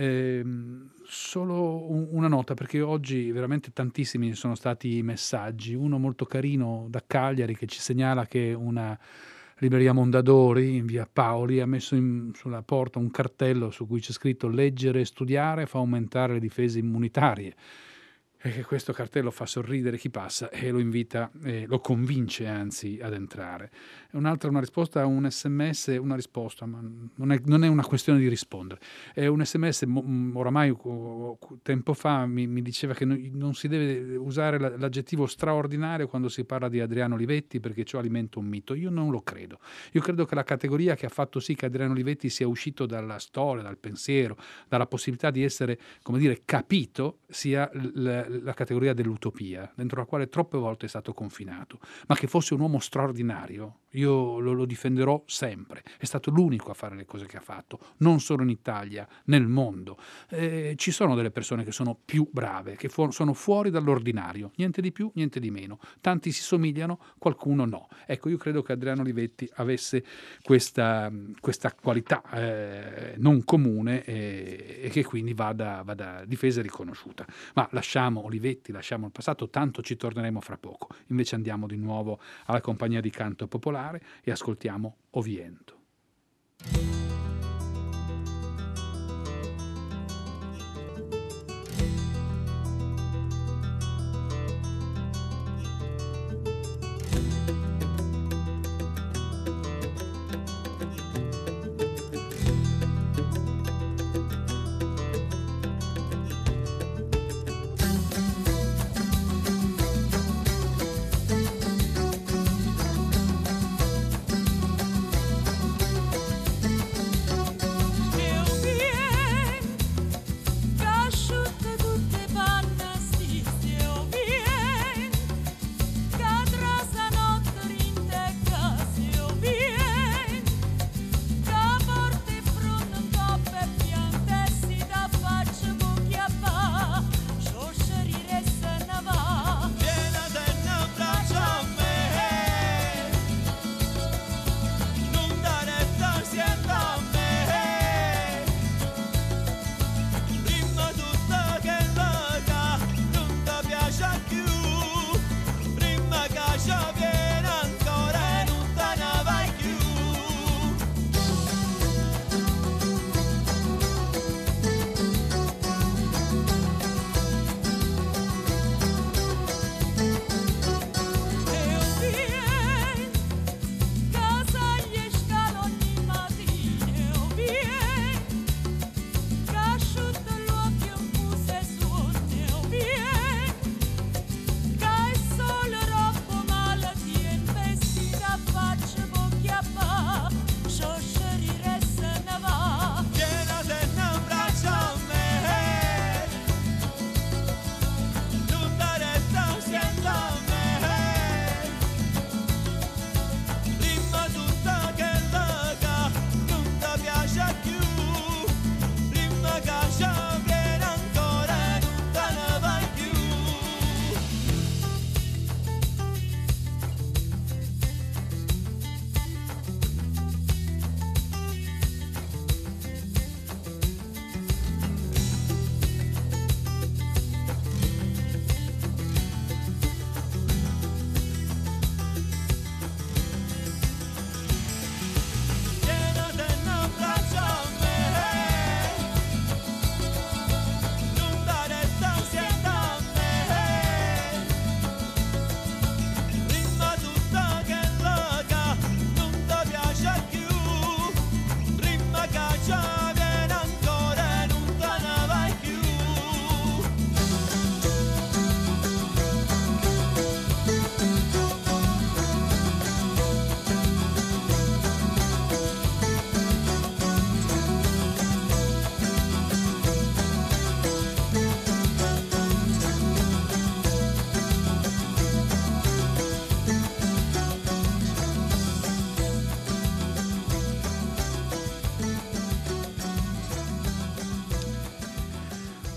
[0.00, 5.74] Ehm, solo un- una nota, perché oggi veramente tantissimi sono stati i messaggi.
[5.74, 8.96] Uno molto carino da Cagliari che ci segnala che una
[9.58, 14.12] libreria Mondadori in via Paoli ha messo in- sulla porta un cartello su cui c'è
[14.12, 17.54] scritto leggere e studiare fa aumentare le difese immunitarie
[18.40, 23.12] che questo cartello fa sorridere chi passa e lo invita, eh, lo convince anzi ad
[23.12, 23.70] entrare.
[24.12, 28.20] Un'altra, una risposta a un sms, una risposta, ma non è, non è una questione
[28.20, 28.80] di rispondere,
[29.12, 30.74] è un sms mo- m- oramai
[31.62, 36.28] tempo fa mi, mi diceva che no- non si deve usare la- l'aggettivo straordinario quando
[36.28, 38.74] si parla di Adriano Olivetti perché ciò alimenta un mito.
[38.74, 39.58] Io non lo credo.
[39.92, 43.18] Io credo che la categoria che ha fatto sì che Adriano Olivetti sia uscito dalla
[43.18, 44.36] storia, dal pensiero,
[44.68, 50.28] dalla possibilità di essere, come dire, capito, sia l- la categoria dell'utopia, dentro la quale
[50.28, 55.22] troppe volte è stato confinato, ma che fosse un uomo straordinario, io lo, lo difenderò
[55.26, 55.82] sempre.
[55.98, 59.46] È stato l'unico a fare le cose che ha fatto, non solo in Italia, nel
[59.46, 59.98] mondo.
[60.28, 64.82] Eh, ci sono delle persone che sono più brave, che fu- sono fuori dall'ordinario, niente
[64.82, 65.78] di più, niente di meno.
[66.00, 67.88] Tanti si somigliano, qualcuno no.
[68.06, 70.04] Ecco, io credo che Adriano Olivetti avesse
[70.42, 77.24] questa, questa qualità eh, non comune eh, e che quindi vada, vada difesa e riconosciuta.
[77.54, 80.88] Ma lasciamo Olivetti, lasciamo il passato, tanto ci torneremo fra poco.
[81.06, 83.77] Invece andiamo di nuovo alla compagnia di canto popolare
[84.24, 85.76] e ascoltiamo Oviento.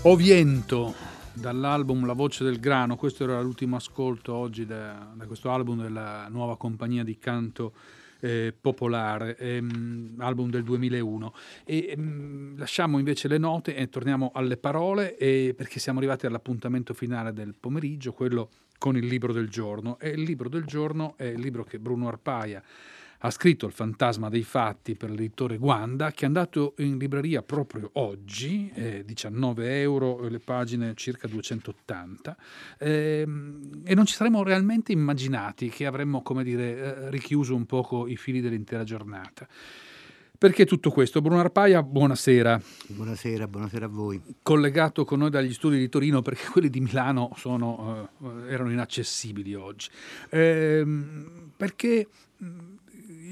[0.04, 0.94] Oviento
[1.32, 6.26] dall'album La voce del grano, questo era l'ultimo ascolto oggi da, da questo album della
[6.28, 7.72] nuova compagnia di canto
[8.18, 11.32] eh, popolare, ehm, album del 2001.
[11.64, 16.94] E, ehm, lasciamo invece le note e torniamo alle parole e- perché siamo arrivati all'appuntamento
[16.94, 20.00] finale del pomeriggio, quello con il libro del giorno.
[20.00, 22.60] E il libro del giorno è il libro che Bruno Arpaia
[23.24, 27.90] ha scritto Il fantasma dei fatti per l'editore Guanda, che è andato in libreria proprio
[27.94, 32.36] oggi, eh, 19 euro, le pagine circa 280,
[32.78, 38.08] ehm, e non ci saremmo realmente immaginati che avremmo, come dire, eh, richiuso un poco
[38.08, 39.46] i fili dell'intera giornata.
[40.36, 41.20] Perché tutto questo?
[41.20, 42.60] Bruno Arpaia, buonasera.
[42.88, 44.20] Buonasera, buonasera a voi.
[44.42, 49.54] Collegato con noi dagli studi di Torino perché quelli di Milano sono, eh, erano inaccessibili
[49.54, 49.88] oggi.
[50.30, 52.08] Ehm, perché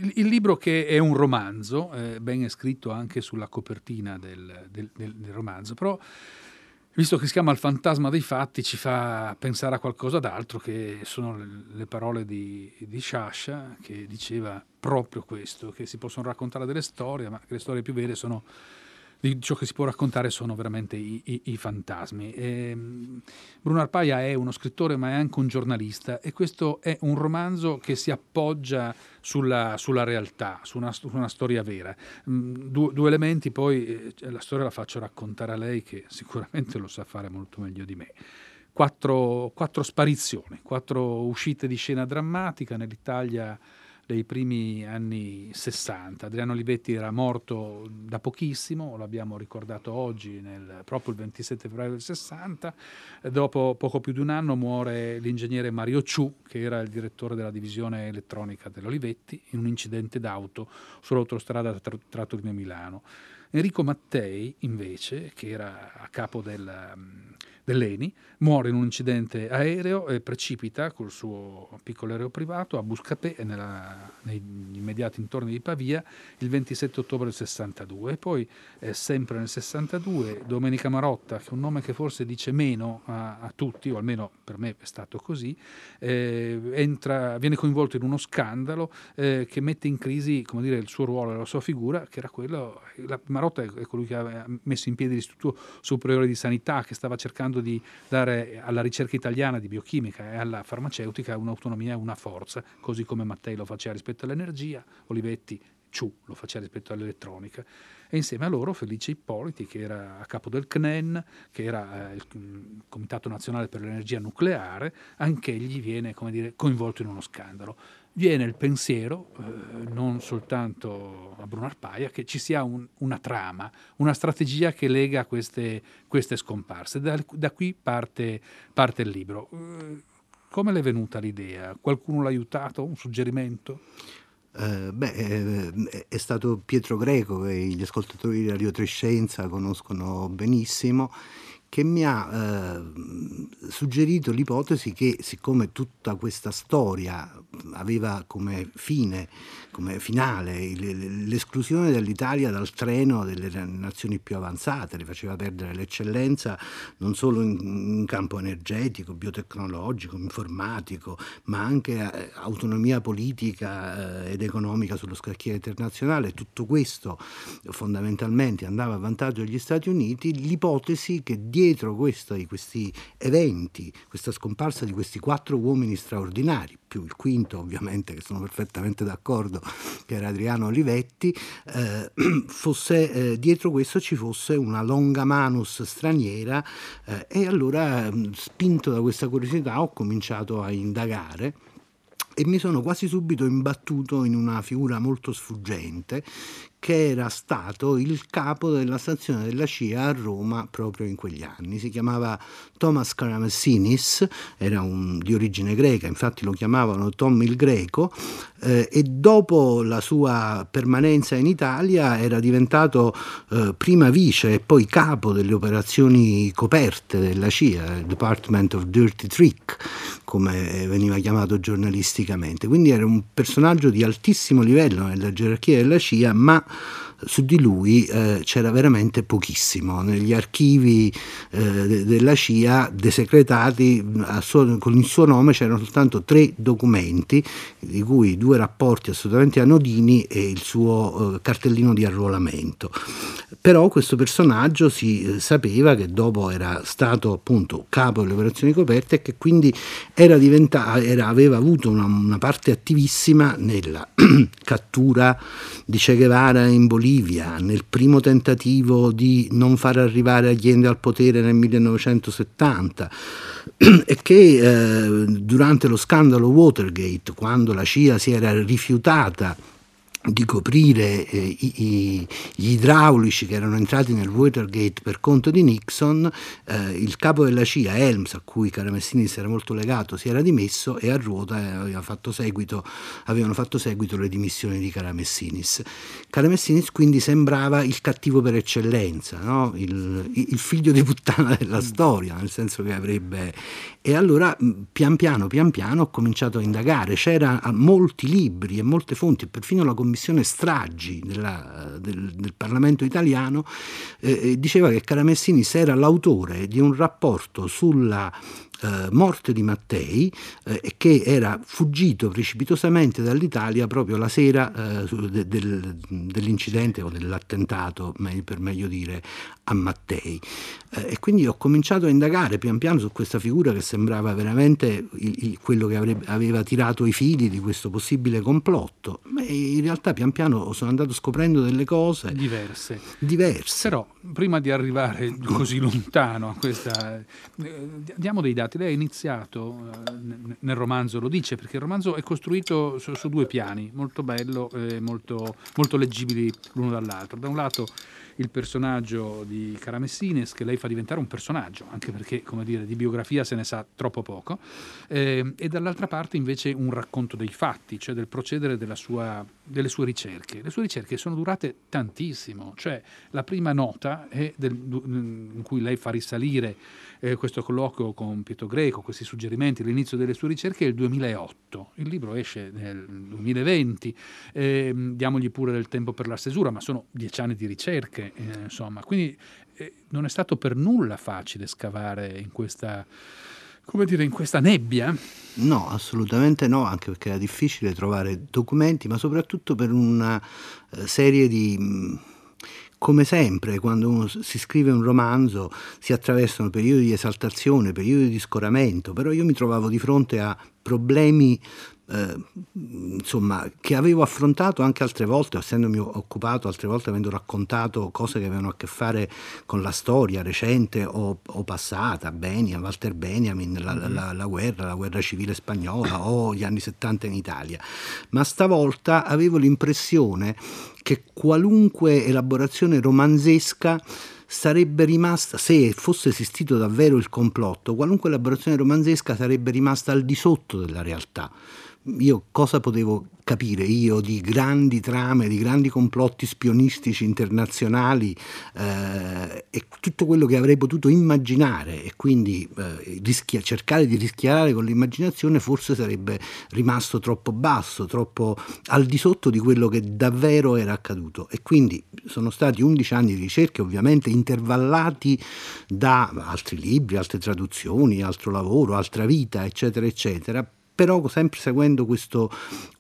[0.01, 4.69] il, il libro che è un romanzo, eh, ben è scritto anche sulla copertina del,
[4.71, 5.99] del- del- del romanzo, però
[6.95, 11.01] visto che si chiama Il fantasma dei fatti ci fa pensare a qualcosa d'altro che
[11.05, 16.67] sono le, le parole di, di Sciascia che diceva proprio questo, che si possono raccontare
[16.67, 18.45] delle storie, ma che le storie più vere sono
[19.21, 22.33] di ciò che si può raccontare sono veramente i, i- i fantasmi.
[22.33, 23.21] Ehm,
[23.61, 27.77] Bruno Arpaia è uno scrittore ma è anche un giornalista e questo è un romanzo
[27.77, 31.95] che si appoggia sulla, sulla realtà, su una, su una storia vera.
[32.29, 36.79] Mm, due, due elementi, poi eh, la storia la faccio raccontare a lei che sicuramente
[36.79, 38.13] lo sa fare molto meglio di me.
[38.73, 43.59] Quattro, quattro sparizioni, quattro uscite di scena drammatica nell'Italia
[44.13, 46.27] dei primi anni 60.
[46.27, 52.01] Adriano Olivetti era morto da pochissimo, l'abbiamo ricordato oggi, nel- proprio il 27 febbraio del
[52.01, 52.75] 60.
[53.23, 57.37] E Dopo poco più di un anno muore l'ingegnere Mario Ciu, che era il direttore
[57.37, 60.69] della divisione elettronica dell'Olivetti, in un incidente d'auto
[61.01, 63.03] sull'autostrada tra, tra Torino e Milano.
[63.51, 66.69] Enrico Mattei, invece, che era a capo del,
[67.71, 73.37] dell'ENI, muore in un incidente aereo e precipita col suo piccolo aereo privato a Buscapè,
[73.45, 76.03] nella- negli immediati intorni di Pavia,
[76.39, 78.13] il 27 ottobre del 62.
[78.13, 78.49] E poi,
[78.81, 83.39] eh, sempre nel 62, Domenica Marotta, che è un nome che forse dice meno a,
[83.41, 85.57] a tutti, o almeno per me è stato così,
[85.99, 91.05] eh, entra- viene coinvolto in uno scandalo eh, che mette in crisi dire, il suo
[91.05, 92.81] ruolo e la sua figura, che era quello.
[93.07, 97.17] La, Marotta è, colui che aveva messo in piedi l'Istituto Superiore di Sanità, che stava
[97.17, 102.63] cercando di dare alla ricerca italiana di biochimica e alla farmaceutica un'autonomia e una forza,
[102.81, 105.61] così come Mattei lo faceva rispetto all'energia, Olivetti
[105.91, 107.65] Ciu lo faceva rispetto all'elettronica.
[108.09, 111.23] E insieme a loro Felice Ippoliti, che era a capo del CNEN,
[111.53, 117.09] che era eh, il mm, Comitato Nazionale per l'Energia Nucleare, anch'egli viene dire, coinvolto in
[117.09, 117.77] uno scandalo.
[118.13, 123.71] Viene il pensiero, eh, non soltanto a Bruno Arpaia, che ci sia un- una trama,
[123.97, 127.01] una strategia che lega queste, queste scomparse.
[127.01, 128.41] Da, da qui parte,
[128.75, 129.49] parte il libro.
[129.53, 130.03] Eh,
[130.51, 131.77] come le è venuta l'idea?
[131.81, 132.85] Qualcuno l'ha aiutato?
[132.85, 133.81] Un suggerimento?
[134.57, 141.13] Eh, beh, eh, è stato Pietro Greco, che gli ascoltatori di Radio Trescenza conoscono benissimo,
[141.71, 142.83] che mi ha eh,
[143.69, 147.33] suggerito l'ipotesi che siccome tutta questa storia
[147.75, 149.29] aveva come fine,
[149.71, 156.59] come finale l'esclusione dell'Italia dal treno delle nazioni più avanzate, le faceva perdere l'eccellenza
[156.99, 164.43] non solo in, in campo energetico, biotecnologico, informatico, ma anche eh, autonomia politica eh, ed
[164.43, 167.17] economica sullo scacchiere internazionale, tutto questo
[167.71, 171.59] fondamentalmente andava a vantaggio degli Stati Uniti, l'ipotesi che dietro
[171.95, 178.21] questi, questi eventi, questa scomparsa di questi quattro uomini straordinari, più il quinto ovviamente, che
[178.21, 179.61] sono perfettamente d'accordo,
[180.07, 181.35] che era Adriano Olivetti,
[181.75, 182.11] eh,
[182.47, 186.65] fosse, eh, dietro questo ci fosse una longa manus straniera
[187.05, 191.55] eh, e allora mh, spinto da questa curiosità ho cominciato a indagare
[192.35, 196.23] e mi sono quasi subito imbattuto in una figura molto sfuggente
[196.81, 201.79] che era stato il capo della stazione della CIA a Roma proprio in quegli anni.
[201.79, 202.41] Si chiamava
[202.79, 208.11] Thomas Karamessinis, era un, di origine greca, infatti lo chiamavano Tom il Greco,
[208.63, 213.15] eh, e dopo la sua permanenza in Italia era diventato
[213.51, 219.27] eh, prima vice e poi capo delle operazioni coperte della CIA, il Department of Dirty
[219.27, 219.77] Trick,
[220.31, 222.69] come veniva chiamato giornalisticamente.
[222.69, 226.65] Quindi era un personaggio di altissimo livello nella gerarchia della CIA, ma
[227.25, 230.03] su di lui eh, c'era veramente pochissimo.
[230.03, 231.13] Negli archivi
[231.51, 234.05] eh, de- della CIA desecretati
[234.41, 237.43] suo, con il suo nome c'erano soltanto tre documenti,
[237.79, 242.91] di cui due rapporti assolutamente anodini e il suo eh, cartellino di arruolamento.
[243.61, 249.17] Però questo personaggio si eh, sapeva che dopo era stato appunto capo delle operazioni coperte
[249.17, 249.73] e che quindi
[250.15, 254.07] era diventato, era, aveva avuto una, una parte attivissima nella
[254.63, 255.39] cattura
[255.85, 261.41] di Che Guevara in Bolivia, nel primo tentativo di non far arrivare Allende al potere
[261.41, 263.11] nel 1970
[264.07, 269.57] e che eh, durante lo scandalo Watergate, quando la CIA si era rifiutata
[270.23, 276.31] di coprire eh, i, gli idraulici che erano entrati nel Watergate per conto di Nixon,
[276.67, 280.43] eh, il capo della CIA, Helms, a cui Caramessini si era molto legato, si era
[280.43, 282.85] dimesso e a ruota eh, aveva fatto seguito,
[283.25, 285.83] avevano fatto seguito le dimissioni di Caramessinis.
[286.29, 289.73] Caramessinis quindi sembrava il cattivo per eccellenza, no?
[289.77, 293.55] il, il, figlio di puttana della storia, nel senso che avrebbe...
[294.03, 294.57] E allora
[294.93, 299.85] pian piano, pian piano ho cominciato a indagare, c'erano molti libri e molte fonti, perfino
[299.85, 300.10] la commissione
[300.43, 303.65] stragi della, del, del, Parlamento italiano
[304.21, 308.33] eh, diceva che Caramessinis era l'autore di un rapporto sulla
[308.83, 310.33] eh, morte di Mattei
[310.65, 317.11] eh, e che era fuggito precipitosamente dall'Italia proprio la sera eh, de, del, dell'incidente o
[317.11, 319.23] dell'attentato, per meglio dire,
[319.65, 320.41] a Mattei.
[320.93, 325.09] Eh, e quindi ho cominciato a indagare pian piano su questa figura che sembrava veramente
[325.13, 329.21] il, il, quello che avrebbe, aveva tirato i fili di questo possibile complotto.
[329.25, 333.01] Ma in realtà pian piano sono andato scoprendo delle cose diverse.
[333.19, 333.89] diverse.
[333.89, 337.19] Però prima di arrivare così lontano a questa...
[337.19, 337.25] Eh,
[338.15, 338.79] diamo dei dati.
[338.79, 340.13] Lei ha iniziato eh,
[340.61, 344.71] nel romanzo, lo dice, perché il romanzo è costruito su, su due piani, molto bello
[344.73, 347.39] e molto, molto leggibili l'uno dall'altro.
[347.39, 347.87] Da un lato
[348.41, 352.97] il personaggio di Caramessines che lei fa diventare un personaggio, anche perché come dire, di
[352.97, 354.59] biografia se ne sa troppo poco,
[355.09, 360.07] eh, e dall'altra parte invece un racconto dei fatti, cioè del procedere sua, delle sue
[360.07, 360.63] ricerche.
[360.63, 366.11] Le sue ricerche sono durate tantissimo, cioè la prima nota del, in cui lei fa
[366.11, 366.77] risalire
[367.21, 371.91] eh, questo colloquio con Pietro Greco, questi suggerimenti, l'inizio delle sue ricerche è il 2008,
[371.97, 374.17] il libro esce nel 2020,
[374.53, 378.63] eh, diamogli pure del tempo per la stesura, ma sono dieci anni di ricerche, eh,
[378.63, 379.37] insomma, quindi
[379.75, 383.05] eh, non è stato per nulla facile scavare in questa
[383.85, 385.13] come dire, in questa nebbia?
[385.55, 390.41] No, assolutamente no, anche perché era difficile trovare documenti, ma soprattutto per una
[390.91, 392.19] eh, serie di
[392.99, 399.15] come sempre, quando si scrive un romanzo si attraversano periodi di esaltazione, periodi di scoramento,
[399.15, 401.59] però io mi trovavo di fronte a problemi
[402.11, 402.37] eh,
[402.73, 408.47] insomma, che avevo affrontato anche altre volte, essendomi occupato altre volte avendo raccontato cose che
[408.47, 409.31] avevano a che fare
[409.65, 414.87] con la storia recente o, o passata, Beniam, Walter Benjamin, la, la, la, la, guerra,
[414.87, 417.81] la guerra civile spagnola o gli anni 70 in Italia.
[418.31, 420.57] Ma stavolta avevo l'impressione
[421.03, 424.01] che qualunque elaborazione romanzesca
[424.47, 430.35] sarebbe rimasta, se fosse esistito davvero il complotto, qualunque elaborazione romanzesca sarebbe rimasta al di
[430.35, 431.51] sotto della realtà
[432.05, 438.35] io cosa potevo capire io di grandi trame, di grandi complotti spionistici internazionali
[438.77, 444.73] eh, e tutto quello che avrei potuto immaginare e quindi eh, rischia, cercare di rischiare
[444.73, 446.39] con l'immaginazione forse sarebbe
[446.71, 451.49] rimasto troppo basso, troppo al di sotto di quello che davvero era accaduto.
[451.51, 455.39] E quindi sono stati 11 anni di ricerche ovviamente intervallati
[455.89, 460.67] da altri libri, altre traduzioni, altro lavoro, altra vita eccetera eccetera
[461.01, 462.51] però sempre seguendo questo,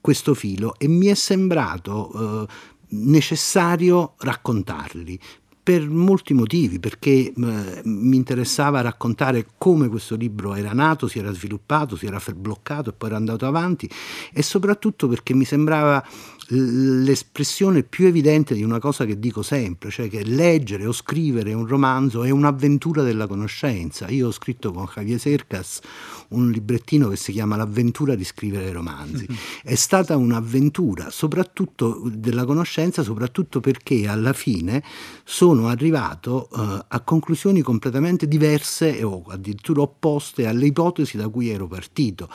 [0.00, 2.52] questo filo e mi è sembrato eh,
[2.97, 5.21] necessario raccontarli
[5.62, 11.30] per molti motivi, perché eh, mi interessava raccontare come questo libro era nato, si era
[11.33, 13.88] sviluppato, si era bloccato e poi era andato avanti
[14.33, 16.02] e soprattutto perché mi sembrava
[16.49, 21.66] l'espressione più evidente di una cosa che dico sempre, cioè che leggere o scrivere un
[21.66, 24.09] romanzo è un'avventura della conoscenza.
[24.09, 25.80] Io ho scritto con Javier Cercas
[26.30, 29.26] un librettino che si chiama L'avventura di scrivere romanzi.
[29.62, 34.82] È stata un'avventura soprattutto della conoscenza, soprattutto perché alla fine
[35.25, 41.66] sono arrivato uh, a conclusioni completamente diverse o addirittura opposte alle ipotesi da cui ero
[41.66, 42.28] partito.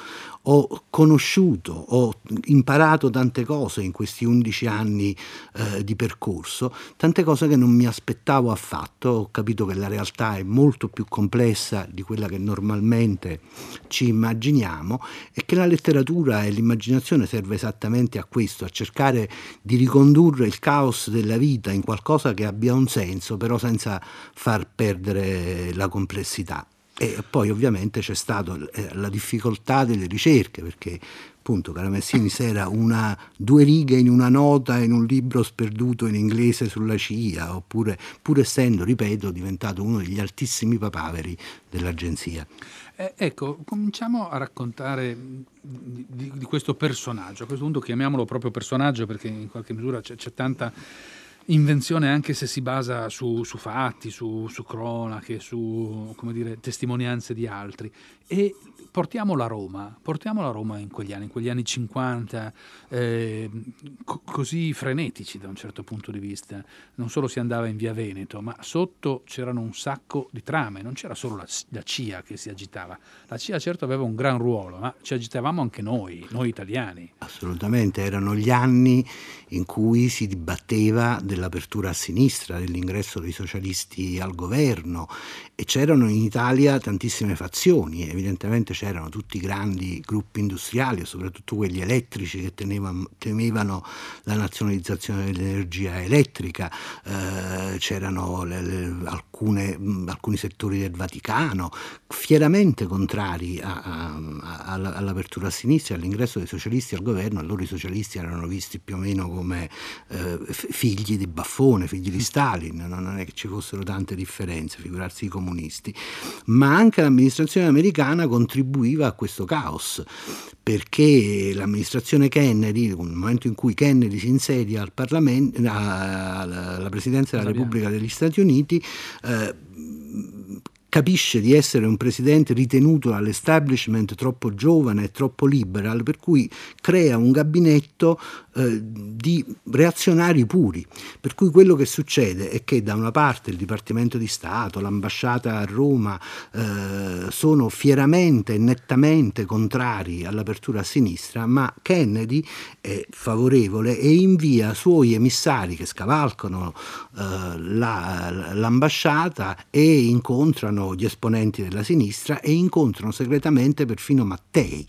[0.44, 5.16] Ho conosciuto, ho imparato tante cose in questi 11 anni
[5.56, 10.38] eh, di percorso, tante cose che non mi aspettavo affatto, ho capito che la realtà
[10.38, 13.40] è molto più complessa di quella che normalmente
[13.88, 15.02] ci immaginiamo
[15.34, 19.30] e che la letteratura e l'immaginazione serve esattamente a questo, a cercare
[19.62, 24.68] di ricondurre il caos della vita in qualcosa che abbia un senso, però senza far
[24.74, 26.68] perdere la complessità.
[26.98, 28.58] E poi ovviamente c'è stata
[28.94, 31.00] la difficoltà delle ricerche, perché
[31.46, 36.68] appunto Caramessinis era una, due righe in una nota in un libro sperduto in inglese
[36.68, 41.38] sulla CIA, oppure pur essendo, ripeto, diventato uno degli altissimi papaveri
[41.70, 42.48] dell'agenzia.
[42.96, 45.16] Eh, ecco, cominciamo a raccontare
[45.62, 47.44] di, di, questo personaggio.
[47.44, 50.74] A questo punto chiamiamolo proprio personaggio perché in qualche misura c'è, c'è tanta
[51.48, 57.48] invenzione anche se si basa su, su fatti, su, su, cronache, su dire, testimonianze di
[57.48, 57.92] altri.
[58.28, 58.56] E
[58.96, 62.54] portiamo la Roma, portiamo la Roma in quegli anni, in quegli anni 50,
[62.88, 63.50] eh,
[64.06, 66.64] co- così frenetici da un certo punto di vista.
[66.96, 70.94] Non solo si andava in via Veneto, ma sotto c'erano un sacco di trame, non
[70.94, 72.98] c'era solo la, la CIA che si agitava.
[73.28, 77.12] La CIA certo aveva un gran ruolo, ma ci agitavamo anche noi, noi italiani.
[77.18, 79.06] Assolutamente, erano gli anni
[79.50, 85.08] in cui si dibatteva dell'apertura a sinistra, dell'ingresso dei socialisti al governo
[85.54, 91.82] e c'erano in Italia tantissime fazioni, evidentemente c'erano tutti i grandi gruppi industriali, soprattutto quelli
[91.82, 93.86] elettrici che tenevano, temevano
[94.24, 96.72] la nazionalizzazione dell'energia elettrica,
[97.04, 98.96] eh, c'erano le, le,
[99.36, 99.78] alcune,
[100.08, 101.70] alcuni settori del Vaticano
[102.08, 107.68] fieramente contrari a, a, a, all'apertura a sinistra, all'ingresso dei socialisti al governo, allora i
[107.68, 109.70] socialisti erano visti più o meno come
[110.08, 115.26] eh, figli di Baffone, figli di Stalin, non è che ci fossero tante differenze, figurarsi
[115.26, 115.94] i comunisti,
[116.46, 120.04] ma anche l'amministrazione americana contribuiva a questo caos
[120.66, 127.52] perché l'amministrazione Kennedy, nel momento in cui Kennedy si insedia al Parlamento, alla presidenza della
[127.52, 128.84] Repubblica degli Stati Uniti,
[129.26, 129.56] eh,
[130.96, 137.18] capisce di essere un presidente ritenuto dall'establishment troppo giovane e troppo liberal, per cui crea
[137.18, 138.18] un gabinetto
[138.56, 140.86] eh, di reazionari puri.
[141.20, 145.58] Per cui quello che succede è che da una parte il Dipartimento di Stato, l'ambasciata
[145.58, 146.20] a Roma
[146.54, 152.44] eh, sono fieramente e nettamente contrari all'apertura a sinistra, ma Kennedy
[152.80, 156.74] è favorevole e invia suoi emissari che scavalcano
[157.18, 164.86] eh, la, l'ambasciata e incontrano gli esponenti della sinistra e incontrano segretamente perfino Mattei.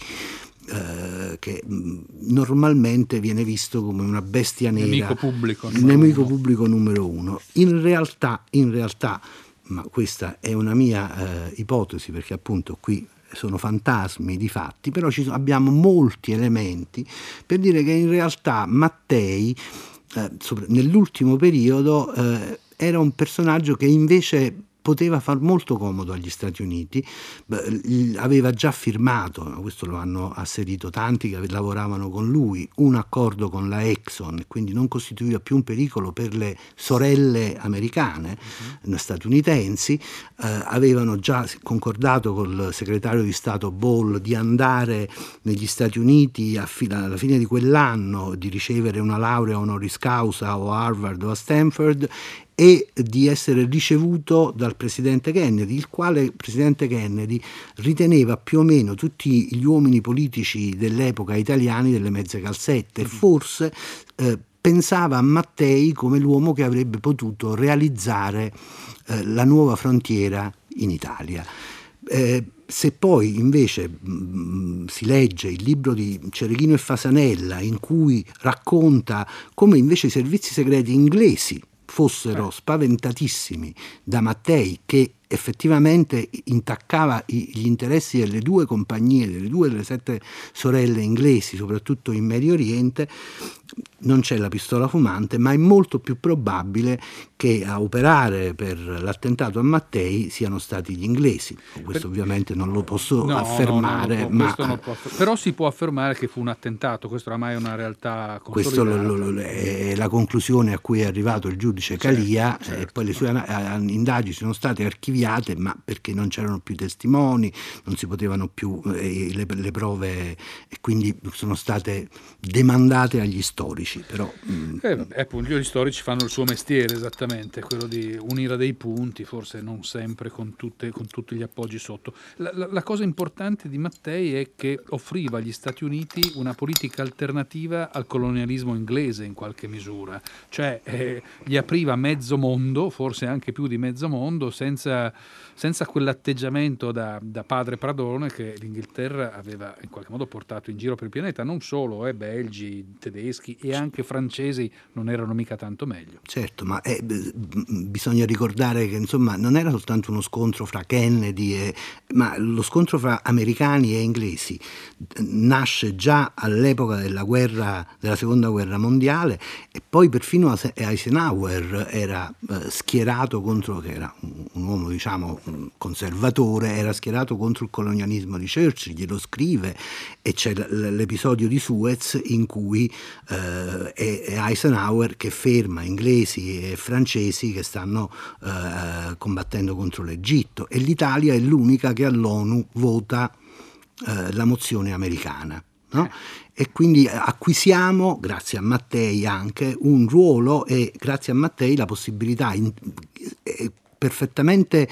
[0.69, 1.99] Eh, che mh,
[2.33, 6.29] normalmente viene visto come una bestia nera, nemico pubblico, il nemico uno.
[6.29, 7.41] pubblico numero uno.
[7.53, 9.21] In realtà, in realtà,
[9.69, 15.11] ma questa è una mia eh, ipotesi perché appunto qui sono fantasmi di fatti, però
[15.11, 17.07] sono, abbiamo molti elementi
[17.45, 19.55] per dire che in realtà Mattei
[20.15, 20.31] eh,
[20.69, 24.55] nell'ultimo periodo eh, era un personaggio che invece
[24.87, 27.05] poteva far molto comodo agli Stati Uniti,
[28.19, 33.69] aveva già firmato, questo lo hanno asserito tanti che lavoravano con lui, un accordo con
[33.69, 38.39] la Exxon, quindi non costituiva più un pericolo per le sorelle americane,
[38.85, 38.97] uh-huh.
[38.97, 45.11] statunitensi, eh, avevano già concordato col segretario di Stato Ball di andare
[45.43, 50.85] negli Stati Uniti alla fine di quell'anno, di ricevere una laurea honoris causa o a
[50.85, 52.09] Harvard o a Stanford
[52.59, 57.39] e di essere ricevuto dal presidente Kennedy, il quale presidente Kennedy
[57.77, 63.11] riteneva più o meno tutti gli uomini politici dell'epoca italiani delle mezze calzette, mm-hmm.
[63.11, 63.75] forse
[64.17, 68.51] eh, pensava a Mattei come l'uomo che avrebbe potuto realizzare
[69.09, 71.45] eh, la nuova frontiera in Italia.
[72.09, 77.81] Eh, se poi invece mh, mm, si legge il libro di Cereghino e Fasanella in
[77.81, 81.63] cui racconta come invece i servizi segreti inglesi
[81.97, 89.83] fossero spaventatissimi da Mattei che effettivamente intaccava gli interessi delle due compagnie, delle due delle
[89.83, 90.21] sette
[90.53, 93.09] sorelle inglesi, soprattutto in Medio Oriente,
[93.99, 97.01] non c'è la pistola fumante, ma è molto più probabile
[97.37, 101.57] che a operare per l'attentato a Mattei siano stati gli inglesi.
[101.83, 102.11] Questo per...
[102.11, 104.77] ovviamente non lo posso no, affermare, no, no, ma...
[104.77, 105.11] Posso...
[105.17, 109.95] però si può affermare che fu un attentato, questa oramai è una realtà Questa è
[109.95, 112.83] la conclusione a cui è arrivato il giudice certo, Calia certo.
[112.83, 117.53] e poi le sue indagini sono state archiviate, ma perché non c'erano più testimoni,
[117.85, 120.31] non si potevano più eh, le, le prove
[120.69, 122.09] e quindi sono state
[122.41, 127.61] demandate agli studi storici, però mm, Eh, appunto, gli storici fanno il suo mestiere esattamente,
[127.61, 132.13] quello di unire dei punti, forse non sempre con, tutte- con tutti gli appoggi sotto.
[132.37, 137.03] La, la- la cosa importante di Mattei è che offriva agli Stati Uniti una politica
[137.03, 143.53] alternativa al colonialismo inglese in qualche misura, cioè eh, gli apriva mezzo mondo, forse anche
[143.53, 145.13] più di mezzo mondo, senza,
[145.55, 150.95] senza quell'atteggiamento da, da padre Pradone che l'Inghilterra aveva in qualche modo portato in giro
[150.95, 155.87] per il pianeta, non solo eh, belgi, tedeschi e anche francesi non erano mica tanto
[155.87, 156.21] meglio.
[156.23, 161.75] Certo, ma eh, bisogna ricordare che insomma non era soltanto uno scontro fra Kennedy, e,
[162.15, 164.59] ma lo scontro fra americani e inglesi
[165.19, 169.39] nasce già all'epoca della, guerra, della seconda guerra mondiale
[169.71, 175.41] e poi perfino Eise- Eisenhower era eh, schierato contro, che era un, uomo diciamo
[175.79, 179.77] conservatore, era schierato contro il colonialismo di Churchill, glielo scrive
[180.23, 182.91] e c'è l'episodio di Suez in cui
[183.29, 188.11] eh, è, è Eisenhower che ferma inglesi e francesi che stanno
[188.43, 193.33] eh, combattendo contro l'Egitto e l'Italia è l'unica che all'ONU vota
[194.07, 195.63] eh, la mozione americana.
[195.91, 196.11] no?
[196.53, 202.55] E quindi acquisiamo, grazie a Mattei anche, un ruolo e grazie a Mattei la possibilità,
[202.55, 202.73] in-
[203.43, 204.89] eh, perfettamente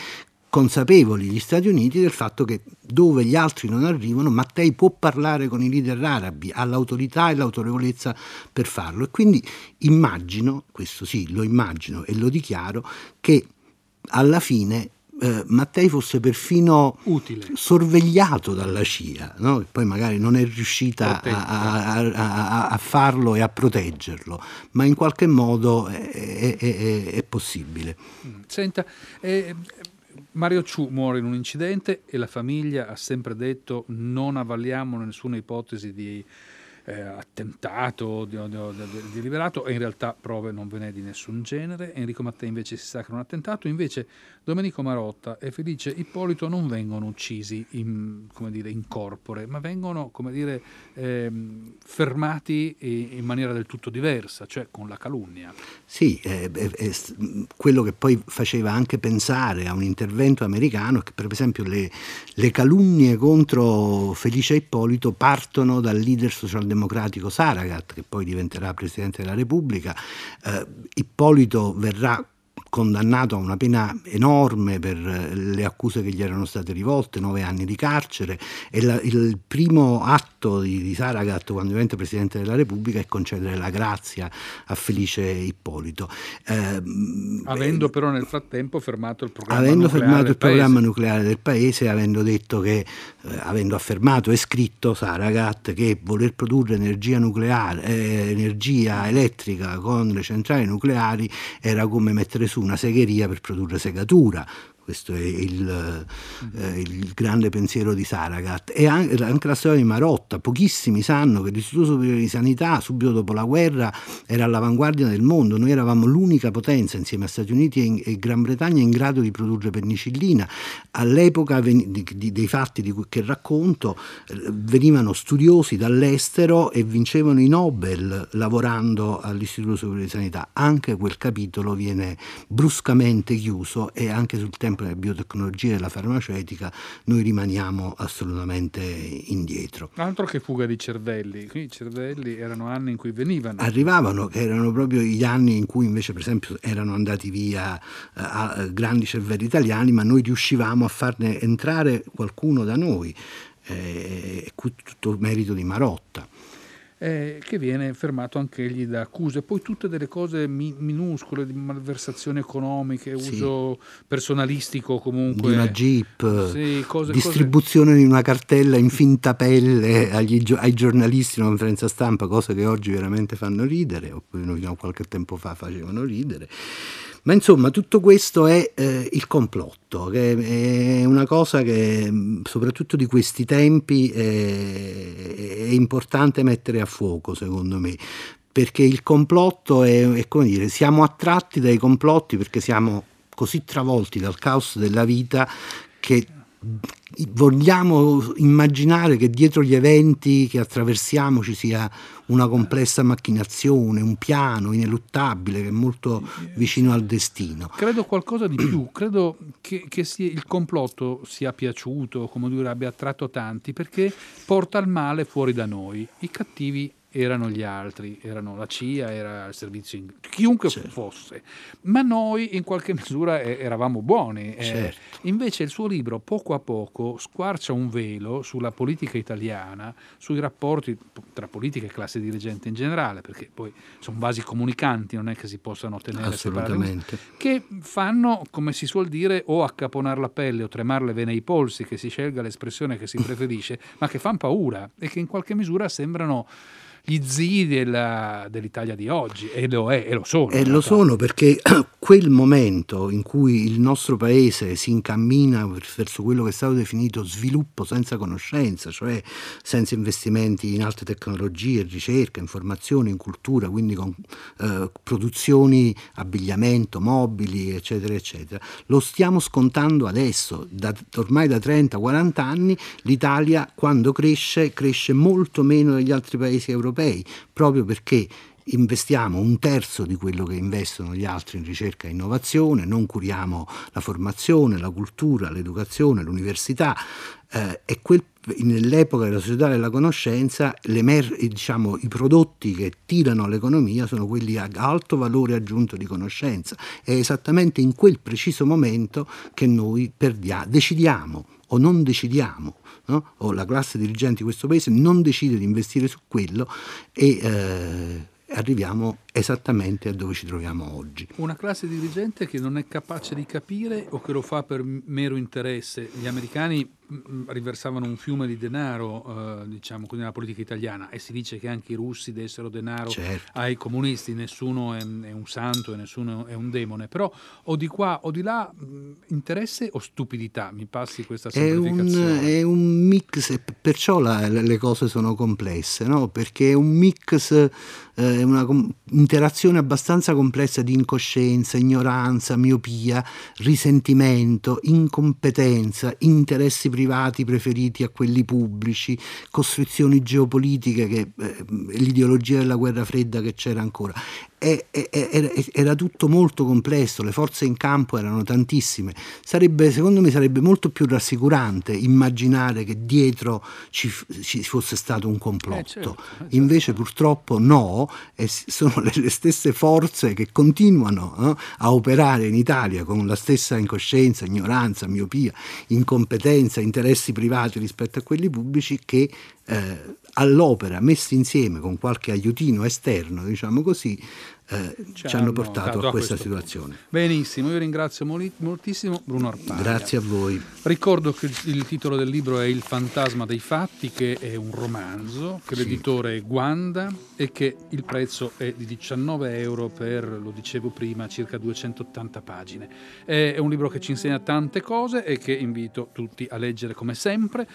[0.54, 5.48] consapevoli gli Stati Uniti del fatto che dove gli altri non arrivano, Mattei può parlare
[5.48, 8.14] con i leader arabi, ha l'autorità e l'autorevolezza
[8.52, 9.02] per farlo.
[9.06, 9.44] E quindi
[9.78, 12.86] immagino, questo sì, lo immagino e lo dichiaro,
[13.18, 13.44] che
[14.10, 14.90] alla fine
[15.20, 17.46] eh, Mattei fosse perfino Utile.
[17.54, 19.58] sorvegliato dalla CIA, no?
[19.58, 24.40] che poi magari non è riuscita a, a- a farlo e a proteggerlo,
[24.72, 27.96] ma in qualche modo è, è- è- è possibile.
[28.26, 28.32] Mm.
[28.46, 28.84] Senta,
[29.20, 29.54] eh,
[30.32, 35.36] Mario Ciu muore in un incidente e la famiglia ha sempre detto non avvalliamo nessuna
[35.36, 36.24] ipotesi di
[36.86, 41.00] eh, attentato, di, di, di- di liberato e in realtà prove non ve n'è di
[41.00, 41.94] nessun genere.
[41.94, 44.06] Enrico Mattei invece si sa che è un attentato, invece
[44.44, 50.60] Domenico Marotta e Felice Ippolito non vengono uccisi in, dire, in corpore, ma vengono dire,
[50.94, 55.54] ehm, fermati in maniera del tutto diversa, cioè con la calunnia.
[55.86, 57.14] Sì, è, è- è s-
[57.56, 61.90] quello che poi faceva anche pensare a un intervento americano, è che per esempio le,
[62.34, 66.72] le calunnie contro Felice Ippolito partono dal leader socialdemocratico
[67.30, 69.94] Saragat, che poi diventerà Presidente della Repubblica.
[70.44, 72.24] Eh, Ippolito verrà
[72.74, 77.42] condannato a una pena enorme per eh, le accuse che gli erano state rivolte, nove
[77.42, 78.36] anni di carcere
[78.68, 83.56] e la- il primo atto di, di Saragat quando diventa Presidente della Repubblica è concedere
[83.56, 84.28] la grazia
[84.66, 86.08] a Felice Ippolito.
[86.46, 90.86] Ehm, Avendo però nel frattempo fermato il programma avendo nucleare fermato del il programma paese.
[90.86, 96.74] nucleare del paese, avendo detto che, eh, avendo affermato e scritto Saragat che voler produrre
[96.74, 103.28] energia nucleare, eh, energia elettrica con le centrali nucleari era come mettere su una segheria
[103.28, 104.46] per produrre segatura.
[104.84, 106.06] Questo è il,
[106.56, 108.70] eh, il grande pensiero di Saragat.
[108.74, 110.38] E an- anche la storia di Marotta.
[110.38, 113.90] Pochissimi sanno che l'Istituto Superiore di Sanità, subito dopo la guerra,
[114.26, 115.56] era all'avanguardia del mondo.
[115.56, 119.22] Noi eravamo l'unica potenza, insieme a Stati Uniti e, in- e Gran Bretagna, in grado
[119.22, 120.46] di produrre penicillina.
[120.90, 123.96] All'epoca ven- di- di- dei fatti di cui che racconto,
[124.28, 130.50] eh, venivano studiosi dall'estero e vincevano i Nobel lavorando all'Istituto Superiore di Sanità.
[130.52, 132.18] Anche quel capitolo viene
[132.48, 136.72] bruscamente chiuso e anche sul tempo della biotecnologia e della farmaceutica
[137.04, 139.90] noi rimaniamo assolutamente indietro.
[139.94, 143.60] Altro che fuga di cervelli, qui i cervelli erano anni in cui venivano.
[143.60, 148.72] Arrivavano che erano proprio gli anni in cui invece per esempio erano andati via eh,
[148.72, 153.14] grandi cervelli italiani, ma noi riuscivamo a farne entrare qualcuno da noi.
[153.66, 156.28] Eh, tutto merito di Marotta.
[157.04, 161.52] Eh, che viene fermato anche egli da accuse, poi tutte delle cose mi- minuscole di
[161.52, 163.34] malversazioni economiche, Sì.
[163.34, 165.50] uso personalistico comunque.
[165.50, 171.34] di una jeep, Sì, cose- distribuzione di una cartella in finta pelle agli ai giornalisti
[171.38, 175.36] in una conferenza stampa, cose che oggi veramente fanno ridere, oppure fino a qualche tempo
[175.36, 176.48] fa facevano ridere.
[177.24, 182.96] Ma insomma, tutto questo è eh, il complotto, che è una cosa che mh, soprattutto
[182.96, 187.96] di questi tempi è, è importante mettere a fuoco, secondo me.
[188.52, 194.20] Perché il complotto è, è come dire, siamo attratti dai complotti perché siamo così travolti
[194.20, 195.48] dal caos della vita
[196.00, 196.26] che
[197.30, 201.90] vogliamo immaginare che dietro gli eventi che attraversiamo ci sia
[202.26, 207.68] una complessa macchinazione, un piano ineluttabile che è molto vicino al destino.
[207.74, 212.88] Credo qualcosa di più, credo che, che sia- il complotto sia piaciuto, come dire, abbia
[212.88, 214.12] attratto tanti, perché
[214.44, 219.46] porta il male fuori da noi, i cattivi erano gli altri, erano la CIA, era
[219.46, 220.12] il servizio in...
[220.20, 220.90] chiunque Certo.
[220.90, 221.42] fosse,
[221.82, 224.54] ma noi in qualche misura eh, eravamo buoni.
[224.56, 224.62] eh.
[224.64, 225.00] Certo.
[225.22, 230.96] Invece il suo libro poco a poco squarcia un velo sulla politica italiana, sui rapporti
[231.32, 235.46] tra politica e classe dirigente in generale, perché poi sono vasi comunicanti, non è che
[235.46, 237.16] si possano tenere Assolutamente.
[237.36, 241.42] che fanno, come si suol dire, o accaponar la pelle o tremare le vene ai
[241.42, 245.26] polsi, che si scelga l'espressione che si preferisce, ma che fanno paura e che in
[245.26, 246.46] qualche misura sembrano
[247.06, 250.50] gli zii della- dell'Italia di oggi, e lo è, e lo sono.
[250.50, 251.60] E lo sono perché
[251.98, 257.22] quel momento in cui il nostro paese si incammina verso quello che è stato definito
[257.24, 259.22] sviluppo senza conoscenza, cioè
[259.62, 264.14] senza investimenti in alte tecnologie, ricerca, informazione, in cultura, quindi con
[264.60, 270.66] eh, produzioni, abbigliamento, mobili, eccetera, eccetera, lo stiamo scontando adesso.
[270.70, 276.92] Da- ormai da 30-40 anni l'Italia quando cresce cresce molto meno degli altri paesi europei,
[277.52, 278.26] proprio perché
[278.68, 283.66] investiamo un terzo di quello che investono gli altri in ricerca e innovazione, non curiamo
[283.92, 286.96] la formazione, la cultura, l'educazione, l'università
[287.50, 288.24] eh, e quel-
[288.58, 294.68] nell'epoca della società della conoscenza l'emer- diciamo, i prodotti che tirano l'economia sono quelli a
[294.74, 296.76] alto valore aggiunto di conoscenza.
[297.02, 303.32] È esattamente in quel preciso momento che noi perdia- decidiamo o non decidiamo no?
[303.38, 306.68] o la classe dirigente di questo paese non decide di investire su quello
[307.12, 311.26] e eh, arriviamo esattamente a dove ci troviamo oggi.
[311.36, 315.34] Una classe dirigente che non è capace di capire o che lo fa per mero
[315.34, 316.08] interesse.
[316.14, 321.32] Gli americani mm, riversavano un fiume di denaro, eh, diciamo, nella politica italiana, e si
[321.32, 323.50] dice che anche i russi dessero denaro Certo.
[323.58, 327.28] ai comunisti, nessuno è, è un santo e nessuno è un demone, però
[327.64, 331.82] o di qua o di là mh, interesse o stupidità, mi passi questa È un,
[331.86, 332.40] semplificazione.
[332.52, 336.28] è un mix, perciò la- le cose sono complesse, no?
[336.28, 337.68] perché è un mix,
[338.14, 338.92] eh, una com-
[339.24, 343.24] interazione abbastanza complessa di incoscienza, ignoranza, miopia,
[343.56, 349.18] risentimento, incompetenza, interessi privati preferiti a quelli pubblici,
[349.50, 354.12] costruzioni geopolitiche, che, eh, l'ideologia della guerra fredda che c'era ancora.
[354.58, 359.14] Era, tutto molto complesso, le forze in campo erano tantissime.
[359.44, 364.10] Sarebbe, secondo me sarebbe molto più rassicurante immaginare che dietro ci,
[364.42, 365.80] ci fosse stato un complotto.
[365.80, 366.56] Eh, certo, certo.
[366.56, 372.54] Invece purtroppo no, e sono le, le stesse forze che continuano eh, a operare in
[372.54, 375.52] Italia con la stessa incoscienza, ignoranza, miopia,
[375.88, 379.30] incompetenza, interessi privati rispetto a quelli pubblici che
[379.66, 384.18] eh, all'opera messi insieme con qualche aiutino esterno, diciamo così,
[384.66, 386.66] eh, ci, hanno portato dato a questa questo punto.
[386.66, 386.96] situazione.
[387.10, 389.82] Benissimo, io ringrazio moli- moltissimo Bruno Arpaglia.
[389.82, 390.60] Grazie a voi.
[390.82, 395.60] Ricordo che il, titolo del libro è Il fantasma dei fatti, che è un romanzo,
[395.66, 400.88] che l'editore è Guanda e che il prezzo è di 19 euro per, lo dicevo
[400.88, 402.88] prima, circa 280 pagine.
[403.24, 407.14] È un libro che ci insegna tante cose e che invito tutti a leggere come
[407.14, 407.68] sempre.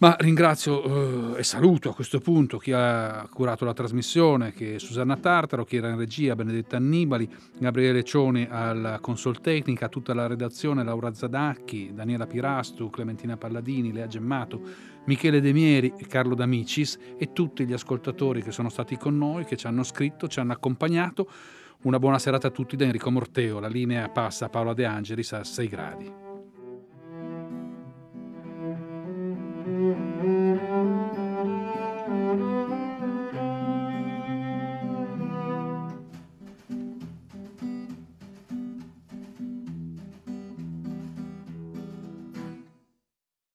[0.00, 4.78] Ma ringrazio eh, e saluto a questo punto chi ha curato la trasmissione, che è
[4.78, 10.26] Susanna Tartaro, chi era in regia, Benedetta Annibali, Gabriele Cioni alla consol tecnica, tutta la
[10.26, 14.62] redazione, Laura Zadacchi, Daniela Pirastu, Clementina Palladini, Lea Gemmato,
[15.04, 19.58] Michele Demieri e Carlo D'Amicis e tutti gli ascoltatori che sono stati con noi, che
[19.58, 21.28] ci hanno scritto, ci hanno accompagnato.
[21.82, 23.60] Una buona serata a tutti da Enrico Morteo.
[23.60, 26.29] La linea passa a Paola De Angelis a 6 gradi.